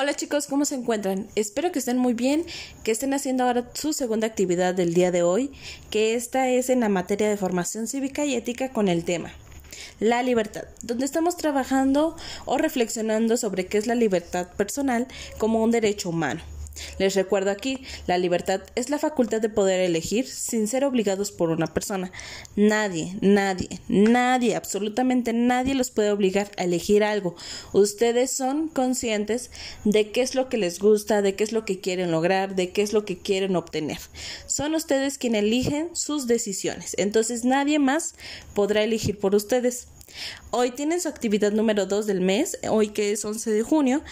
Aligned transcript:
Hola 0.00 0.14
chicos, 0.14 0.46
¿cómo 0.46 0.64
se 0.64 0.76
encuentran? 0.76 1.28
Espero 1.34 1.72
que 1.72 1.78
estén 1.78 1.98
muy 1.98 2.14
bien, 2.14 2.46
que 2.84 2.90
estén 2.90 3.12
haciendo 3.12 3.44
ahora 3.44 3.70
su 3.74 3.92
segunda 3.92 4.26
actividad 4.26 4.74
del 4.74 4.94
día 4.94 5.10
de 5.10 5.22
hoy, 5.22 5.52
que 5.90 6.14
esta 6.14 6.48
es 6.48 6.70
en 6.70 6.80
la 6.80 6.88
materia 6.88 7.28
de 7.28 7.36
formación 7.36 7.86
cívica 7.86 8.24
y 8.24 8.34
ética 8.34 8.72
con 8.72 8.88
el 8.88 9.04
tema 9.04 9.30
la 9.98 10.22
libertad, 10.22 10.64
donde 10.80 11.04
estamos 11.04 11.36
trabajando 11.36 12.16
o 12.46 12.56
reflexionando 12.56 13.36
sobre 13.36 13.66
qué 13.66 13.76
es 13.76 13.86
la 13.86 13.94
libertad 13.94 14.48
personal 14.48 15.06
como 15.36 15.62
un 15.62 15.70
derecho 15.70 16.08
humano. 16.08 16.40
Les 16.98 17.14
recuerdo 17.14 17.50
aquí, 17.50 17.82
la 18.06 18.18
libertad 18.18 18.60
es 18.74 18.90
la 18.90 18.98
facultad 18.98 19.40
de 19.40 19.48
poder 19.48 19.80
elegir 19.80 20.26
sin 20.26 20.68
ser 20.68 20.84
obligados 20.84 21.32
por 21.32 21.50
una 21.50 21.66
persona. 21.66 22.12
Nadie, 22.56 23.16
nadie, 23.20 23.68
nadie, 23.88 24.54
absolutamente 24.54 25.32
nadie 25.32 25.74
los 25.74 25.90
puede 25.90 26.10
obligar 26.10 26.50
a 26.56 26.64
elegir 26.64 27.02
algo. 27.02 27.34
Ustedes 27.72 28.30
son 28.30 28.68
conscientes 28.68 29.50
de 29.84 30.10
qué 30.10 30.22
es 30.22 30.34
lo 30.34 30.48
que 30.48 30.58
les 30.58 30.78
gusta, 30.78 31.22
de 31.22 31.34
qué 31.34 31.44
es 31.44 31.52
lo 31.52 31.64
que 31.64 31.80
quieren 31.80 32.10
lograr, 32.10 32.54
de 32.54 32.70
qué 32.70 32.82
es 32.82 32.92
lo 32.92 33.04
que 33.04 33.18
quieren 33.18 33.56
obtener. 33.56 33.98
Son 34.46 34.74
ustedes 34.74 35.18
quienes 35.18 35.40
eligen 35.40 35.94
sus 35.94 36.26
decisiones. 36.26 36.94
Entonces 36.98 37.44
nadie 37.44 37.78
más 37.78 38.14
podrá 38.54 38.82
elegir 38.82 39.18
por 39.18 39.34
ustedes. 39.34 39.88
Hoy 40.50 40.70
tienen 40.72 41.00
su 41.00 41.08
actividad 41.08 41.52
número 41.52 41.86
2 41.86 42.06
del 42.06 42.20
mes, 42.20 42.58
hoy 42.68 42.88
que 42.88 43.12
es 43.12 43.24
11 43.24 43.50
de 43.50 43.62
junio, 43.62 44.02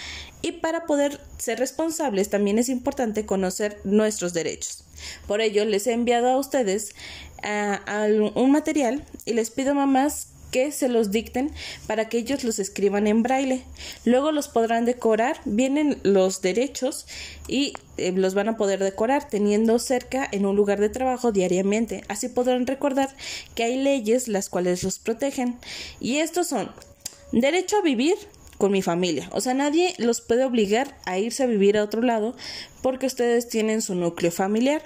y 0.43 0.53
para 0.53 0.87
poder 0.87 1.21
ser 1.39 1.59
responsables 1.59 2.31
también 2.31 2.59
es 2.59 2.69
importante 2.69 3.27
conocer 3.27 3.81
nuestros 3.85 4.33
derechos. 4.33 4.85
Por 5.27 5.41
ello, 5.41 5.65
les 5.65 5.87
he 5.87 5.93
enviado 5.93 6.29
a 6.29 6.37
ustedes 6.37 6.95
uh, 7.43 8.41
un 8.41 8.51
material 8.51 9.05
y 9.25 9.33
les 9.35 9.51
pido 9.51 9.75
mamás 9.75 10.29
que 10.51 10.73
se 10.73 10.89
los 10.89 11.11
dicten 11.11 11.53
para 11.87 12.09
que 12.09 12.19
ellos 12.19 12.45
los 12.45 12.59
escriban 12.59 13.07
en 13.07 13.23
braille. 13.23 13.63
Luego 14.05 14.33
los 14.33 14.49
podrán 14.49 14.85
decorar, 14.85 15.41
vienen 15.45 15.99
los 16.03 16.43
derechos 16.43 17.07
y 17.47 17.75
eh, 17.97 18.13
los 18.13 18.35
van 18.35 18.49
a 18.49 18.57
poder 18.57 18.83
decorar 18.83 19.29
teniendo 19.29 19.79
cerca 19.79 20.29
en 20.31 20.47
un 20.47 20.57
lugar 20.57 20.81
de 20.81 20.89
trabajo 20.89 21.33
diariamente. 21.33 22.03
Así 22.09 22.29
podrán 22.29 22.67
recordar 22.67 23.15
que 23.55 23.65
hay 23.65 23.77
leyes 23.77 24.29
las 24.29 24.49
cuales 24.49 24.83
los 24.83 24.99
protegen. 24.99 25.59
Y 26.01 26.19
estos 26.19 26.49
son 26.49 26.71
derecho 27.33 27.77
a 27.77 27.83
vivir 27.83 28.17
con 28.59 28.73
mi 28.73 28.83
familia. 28.83 29.29
O 29.33 29.41
sea, 29.41 29.55
nadie 29.55 29.95
los 29.99 30.21
puede 30.21 30.45
obligar 30.45 30.97
a 31.07 31.19
irse 31.19 31.45
a 31.45 31.47
vivir 31.47 31.79
a 31.79 31.85
otro 31.85 32.03
lado 32.03 32.35
porque 32.83 33.07
ustedes 33.07 33.49
tienen 33.49 33.83
su 33.83 33.95
núcleo 33.95 34.33
familiar. 34.33 34.83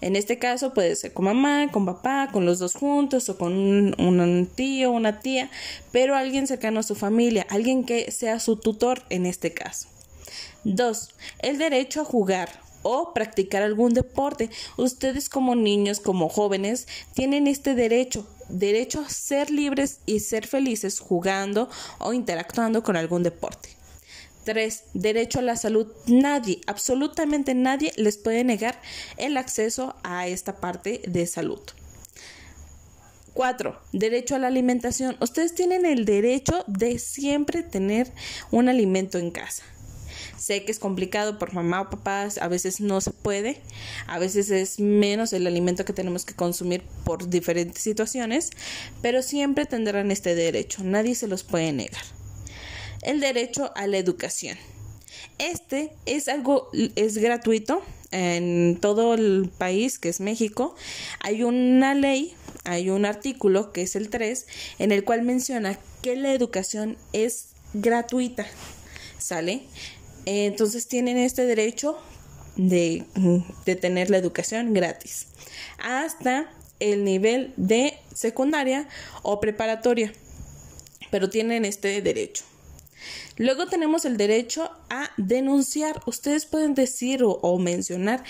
En 0.00 0.16
este 0.16 0.38
caso 0.38 0.74
puede 0.74 0.96
ser 0.96 1.12
con 1.12 1.24
mamá, 1.24 1.68
con 1.70 1.86
papá, 1.86 2.28
con 2.32 2.44
los 2.46 2.58
dos 2.58 2.74
juntos 2.74 3.28
o 3.28 3.38
con 3.38 3.52
un, 3.52 3.94
un 3.98 4.46
tío, 4.46 4.90
una 4.90 5.20
tía, 5.20 5.50
pero 5.90 6.16
alguien 6.16 6.46
cercano 6.46 6.80
a 6.80 6.82
su 6.82 6.94
familia, 6.94 7.46
alguien 7.50 7.84
que 7.84 8.10
sea 8.10 8.40
su 8.40 8.56
tutor 8.56 9.02
en 9.10 9.26
este 9.26 9.52
caso. 9.52 9.88
2. 10.64 11.08
El 11.40 11.58
derecho 11.58 12.00
a 12.00 12.04
jugar 12.04 12.48
o 12.82 13.12
practicar 13.14 13.62
algún 13.62 13.94
deporte. 13.94 14.50
Ustedes 14.76 15.28
como 15.28 15.54
niños, 15.54 16.00
como 16.00 16.28
jóvenes, 16.28 16.86
tienen 17.14 17.46
este 17.46 17.74
derecho, 17.74 18.26
derecho 18.48 19.00
a 19.00 19.08
ser 19.08 19.50
libres 19.50 20.00
y 20.06 20.20
ser 20.20 20.46
felices 20.46 21.00
jugando 21.00 21.68
o 21.98 22.12
interactuando 22.12 22.82
con 22.82 22.96
algún 22.96 23.22
deporte. 23.22 23.81
3. 24.44 24.84
Derecho 24.94 25.38
a 25.38 25.42
la 25.42 25.56
salud. 25.56 25.86
Nadie, 26.06 26.60
absolutamente 26.66 27.54
nadie 27.54 27.92
les 27.96 28.18
puede 28.18 28.44
negar 28.44 28.80
el 29.16 29.36
acceso 29.36 29.94
a 30.02 30.26
esta 30.28 30.56
parte 30.56 31.02
de 31.06 31.26
salud. 31.26 31.60
4. 33.34 33.80
Derecho 33.92 34.34
a 34.34 34.38
la 34.38 34.48
alimentación. 34.48 35.16
Ustedes 35.20 35.54
tienen 35.54 35.86
el 35.86 36.04
derecho 36.04 36.64
de 36.66 36.98
siempre 36.98 37.62
tener 37.62 38.12
un 38.50 38.68
alimento 38.68 39.18
en 39.18 39.30
casa. 39.30 39.62
Sé 40.36 40.64
que 40.64 40.72
es 40.72 40.78
complicado 40.78 41.38
por 41.38 41.54
mamá 41.54 41.82
o 41.82 41.90
papá, 41.90 42.28
a 42.40 42.48
veces 42.48 42.80
no 42.80 43.00
se 43.00 43.12
puede, 43.12 43.62
a 44.08 44.18
veces 44.18 44.50
es 44.50 44.80
menos 44.80 45.32
el 45.32 45.46
alimento 45.46 45.84
que 45.84 45.92
tenemos 45.92 46.24
que 46.24 46.34
consumir 46.34 46.82
por 47.04 47.28
diferentes 47.30 47.80
situaciones, 47.80 48.50
pero 49.02 49.22
siempre 49.22 49.66
tendrán 49.66 50.10
este 50.10 50.34
derecho, 50.34 50.82
nadie 50.82 51.14
se 51.14 51.28
los 51.28 51.44
puede 51.44 51.72
negar 51.72 52.02
el 53.02 53.20
derecho 53.20 53.72
a 53.74 53.86
la 53.86 53.98
educación. 53.98 54.56
Este 55.38 55.92
es 56.06 56.28
algo, 56.28 56.70
es 56.96 57.18
gratuito 57.18 57.82
en 58.12 58.78
todo 58.80 59.14
el 59.14 59.50
país, 59.56 59.98
que 59.98 60.08
es 60.08 60.20
México. 60.20 60.74
Hay 61.20 61.42
una 61.42 61.94
ley, 61.94 62.34
hay 62.64 62.90
un 62.90 63.04
artículo, 63.04 63.72
que 63.72 63.82
es 63.82 63.96
el 63.96 64.08
3, 64.08 64.46
en 64.78 64.92
el 64.92 65.04
cual 65.04 65.22
menciona 65.22 65.78
que 66.02 66.16
la 66.16 66.32
educación 66.32 66.96
es 67.12 67.48
gratuita. 67.74 68.46
¿Sale? 69.18 69.62
Entonces 70.24 70.86
tienen 70.86 71.16
este 71.16 71.46
derecho 71.46 71.98
de, 72.56 73.04
de 73.64 73.76
tener 73.76 74.10
la 74.10 74.18
educación 74.18 74.74
gratis. 74.74 75.26
Hasta 75.78 76.50
el 76.80 77.04
nivel 77.04 77.54
de 77.56 77.98
secundaria 78.14 78.88
o 79.22 79.40
preparatoria. 79.40 80.12
Pero 81.10 81.30
tienen 81.30 81.64
este 81.64 82.00
derecho. 82.02 82.44
Luego 83.36 83.66
tenemos 83.66 84.04
el 84.04 84.16
derecho 84.16 84.70
a 84.90 85.10
denunciar. 85.16 86.02
Ustedes 86.06 86.46
pueden 86.46 86.74
decir 86.74 87.22
o, 87.24 87.58
mencionar 87.58 88.22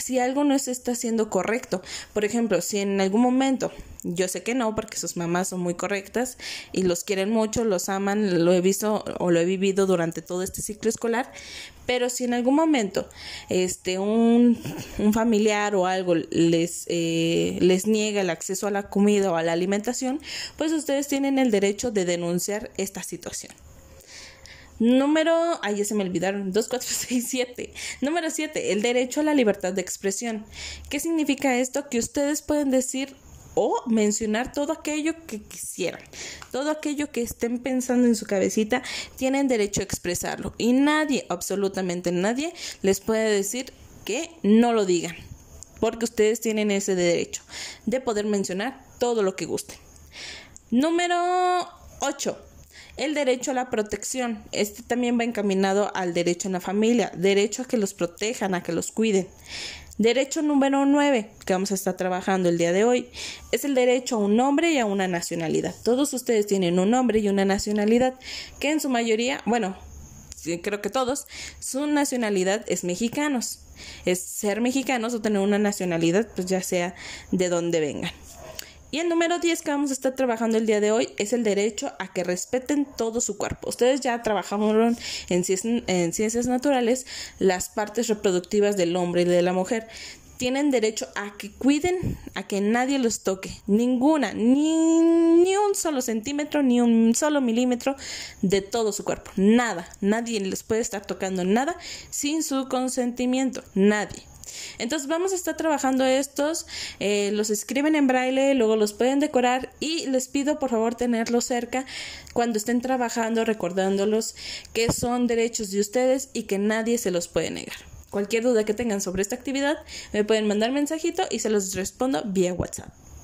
si 0.00 0.18
algo 0.18 0.44
no 0.44 0.58
se 0.58 0.70
está 0.70 0.92
haciendo 0.92 1.30
correcto. 1.30 1.82
Por 2.14 2.24
ejemplo, 2.24 2.60
si 2.62 2.78
en 2.78 3.00
algún 3.00 3.20
momento, 3.20 3.70
yo 4.04 4.26
sé 4.28 4.42
que 4.42 4.54
no, 4.54 4.74
porque 4.74 4.98
sus 4.98 5.16
mamás 5.16 5.48
son 5.48 5.60
muy 5.60 5.74
correctas 5.74 6.38
y 6.72 6.82
los 6.82 7.04
quieren 7.04 7.30
mucho, 7.30 7.64
los 7.64 7.88
aman, 7.88 8.44
lo 8.44 8.52
he 8.52 8.60
visto 8.60 9.04
o 9.18 9.30
lo 9.30 9.40
he 9.40 9.44
vivido 9.44 9.86
durante 9.86 10.22
todo 10.22 10.42
este 10.42 10.62
ciclo 10.62 10.88
escolar, 10.88 11.30
pero 11.86 12.10
si 12.10 12.24
en 12.24 12.34
algún 12.34 12.54
momento 12.54 13.08
este 13.48 13.98
un, 13.98 14.58
un 14.98 15.12
familiar 15.12 15.74
o 15.74 15.86
algo 15.86 16.14
les, 16.14 16.84
eh, 16.88 17.58
les 17.60 17.86
niega 17.86 18.20
el 18.20 18.30
acceso 18.30 18.66
a 18.66 18.70
la 18.70 18.90
comida 18.90 19.32
o 19.32 19.36
a 19.36 19.42
la 19.42 19.52
alimentación, 19.52 20.20
pues 20.56 20.72
ustedes 20.72 21.08
tienen 21.08 21.38
el 21.38 21.50
derecho 21.50 21.90
de 21.90 22.04
denunciar 22.04 22.70
esta 22.76 23.02
situación. 23.02 23.52
Número, 24.78 25.58
ay, 25.62 25.76
ya 25.76 25.84
se 25.84 25.94
me 25.94 26.04
olvidaron, 26.04 26.52
2, 26.52 26.68
4, 26.68 26.88
6, 26.90 27.26
7. 27.28 27.72
Número 28.00 28.30
7, 28.30 28.72
el 28.72 28.82
derecho 28.82 29.20
a 29.20 29.24
la 29.24 29.34
libertad 29.34 29.72
de 29.72 29.80
expresión. 29.80 30.46
¿Qué 30.88 31.00
significa 31.00 31.56
esto? 31.56 31.88
Que 31.88 31.98
ustedes 31.98 32.42
pueden 32.42 32.70
decir 32.70 33.16
o 33.54 33.82
mencionar 33.86 34.52
todo 34.52 34.72
aquello 34.72 35.14
que 35.26 35.42
quisieran. 35.42 36.00
Todo 36.52 36.70
aquello 36.70 37.10
que 37.10 37.22
estén 37.22 37.58
pensando 37.58 38.06
en 38.06 38.14
su 38.14 38.24
cabecita, 38.24 38.84
tienen 39.16 39.48
derecho 39.48 39.80
a 39.80 39.84
expresarlo. 39.84 40.54
Y 40.58 40.72
nadie, 40.74 41.26
absolutamente 41.28 42.12
nadie, 42.12 42.54
les 42.82 43.00
puede 43.00 43.28
decir 43.30 43.72
que 44.04 44.30
no 44.44 44.72
lo 44.72 44.84
digan. 44.84 45.16
Porque 45.80 46.04
ustedes 46.04 46.40
tienen 46.40 46.70
ese 46.70 46.94
derecho 46.94 47.42
de 47.84 48.00
poder 48.00 48.26
mencionar 48.26 48.84
todo 49.00 49.24
lo 49.24 49.34
que 49.34 49.46
gusten. 49.46 49.76
Número 50.70 51.16
8 52.00 52.47
el 52.98 53.14
derecho 53.14 53.52
a 53.52 53.54
la 53.54 53.70
protección. 53.70 54.42
Este 54.52 54.82
también 54.82 55.18
va 55.18 55.24
encaminado 55.24 55.90
al 55.94 56.14
derecho 56.14 56.48
en 56.48 56.52
la 56.52 56.60
familia, 56.60 57.10
derecho 57.14 57.62
a 57.62 57.64
que 57.64 57.76
los 57.76 57.94
protejan, 57.94 58.54
a 58.54 58.62
que 58.62 58.72
los 58.72 58.92
cuiden. 58.92 59.28
Derecho 59.98 60.42
número 60.42 60.86
9, 60.86 61.30
que 61.44 61.52
vamos 61.52 61.72
a 61.72 61.74
estar 61.74 61.96
trabajando 61.96 62.48
el 62.48 62.56
día 62.56 62.72
de 62.72 62.84
hoy, 62.84 63.08
es 63.50 63.64
el 63.64 63.74
derecho 63.74 64.14
a 64.14 64.18
un 64.18 64.36
nombre 64.36 64.70
y 64.70 64.78
a 64.78 64.86
una 64.86 65.08
nacionalidad. 65.08 65.74
Todos 65.82 66.12
ustedes 66.12 66.46
tienen 66.46 66.78
un 66.78 66.90
nombre 66.90 67.18
y 67.18 67.28
una 67.28 67.44
nacionalidad, 67.44 68.14
que 68.60 68.70
en 68.70 68.80
su 68.80 68.90
mayoría, 68.90 69.42
bueno, 69.44 69.76
creo 70.62 70.80
que 70.80 70.90
todos, 70.90 71.26
su 71.58 71.86
nacionalidad 71.88 72.64
es 72.68 72.84
mexicanos. 72.84 73.60
Es 74.04 74.20
ser 74.20 74.60
mexicanos 74.60 75.14
o 75.14 75.20
tener 75.20 75.40
una 75.40 75.58
nacionalidad, 75.58 76.28
pues 76.34 76.46
ya 76.46 76.62
sea 76.62 76.94
de 77.32 77.48
donde 77.48 77.80
vengan. 77.80 78.12
Y 78.90 79.00
el 79.00 79.08
número 79.08 79.38
10 79.38 79.60
que 79.60 79.70
vamos 79.70 79.90
a 79.90 79.92
estar 79.92 80.14
trabajando 80.14 80.56
el 80.56 80.66
día 80.66 80.80
de 80.80 80.92
hoy 80.92 81.10
es 81.18 81.34
el 81.34 81.44
derecho 81.44 81.92
a 81.98 82.10
que 82.12 82.24
respeten 82.24 82.86
todo 82.96 83.20
su 83.20 83.36
cuerpo. 83.36 83.68
Ustedes 83.68 84.00
ya 84.00 84.22
trabajaron 84.22 84.96
en, 85.28 85.44
en 85.86 86.12
ciencias 86.14 86.46
naturales 86.46 87.06
las 87.38 87.68
partes 87.68 88.08
reproductivas 88.08 88.78
del 88.78 88.96
hombre 88.96 89.22
y 89.22 89.24
de 89.26 89.42
la 89.42 89.52
mujer 89.52 89.88
tienen 90.38 90.70
derecho 90.70 91.06
a 91.16 91.36
que 91.36 91.50
cuiden, 91.50 92.16
a 92.34 92.46
que 92.46 92.60
nadie 92.60 92.98
los 92.98 93.24
toque, 93.24 93.50
ninguna, 93.66 94.32
ni, 94.32 95.00
ni, 95.00 95.56
un 95.56 95.74
solo 95.74 96.00
centímetro, 96.00 96.62
ni 96.62 96.80
un 96.80 97.14
solo 97.14 97.40
milímetro 97.40 97.96
de 98.40 98.62
todo 98.62 98.92
su 98.92 99.04
cuerpo, 99.04 99.32
nada, 99.36 99.88
nadie 100.00 100.40
les 100.40 100.62
puede 100.62 100.80
estar 100.80 101.04
tocando 101.04 101.44
nada 101.44 101.76
sin 102.10 102.44
su 102.44 102.68
consentimiento, 102.68 103.64
nadie. 103.74 104.22
Entonces 104.78 105.08
vamos 105.08 105.32
a 105.32 105.34
estar 105.34 105.56
trabajando 105.56 106.04
estos, 106.04 106.66
eh, 107.00 107.30
los 107.32 107.50
escriben 107.50 107.94
en 107.94 108.06
braille, 108.06 108.54
luego 108.54 108.76
los 108.76 108.92
pueden 108.92 109.20
decorar 109.20 109.70
y 109.80 110.06
les 110.06 110.28
pido 110.28 110.58
por 110.58 110.70
favor 110.70 110.94
tenerlos 110.94 111.44
cerca 111.44 111.86
cuando 112.32 112.58
estén 112.58 112.80
trabajando, 112.80 113.44
recordándolos 113.44 114.34
que 114.72 114.92
son 114.92 115.26
derechos 115.26 115.70
de 115.70 115.80
ustedes 115.80 116.30
y 116.32 116.44
que 116.44 116.58
nadie 116.58 116.98
se 116.98 117.10
los 117.10 117.28
puede 117.28 117.50
negar. 117.50 117.76
Cualquier 118.10 118.42
duda 118.42 118.64
que 118.64 118.74
tengan 118.74 119.00
sobre 119.00 119.22
esta 119.22 119.36
actividad 119.36 119.76
me 120.12 120.24
pueden 120.24 120.46
mandar 120.46 120.72
mensajito 120.72 121.24
y 121.30 121.40
se 121.40 121.50
los 121.50 121.74
respondo 121.74 122.22
vía 122.24 122.54
WhatsApp. 122.54 123.07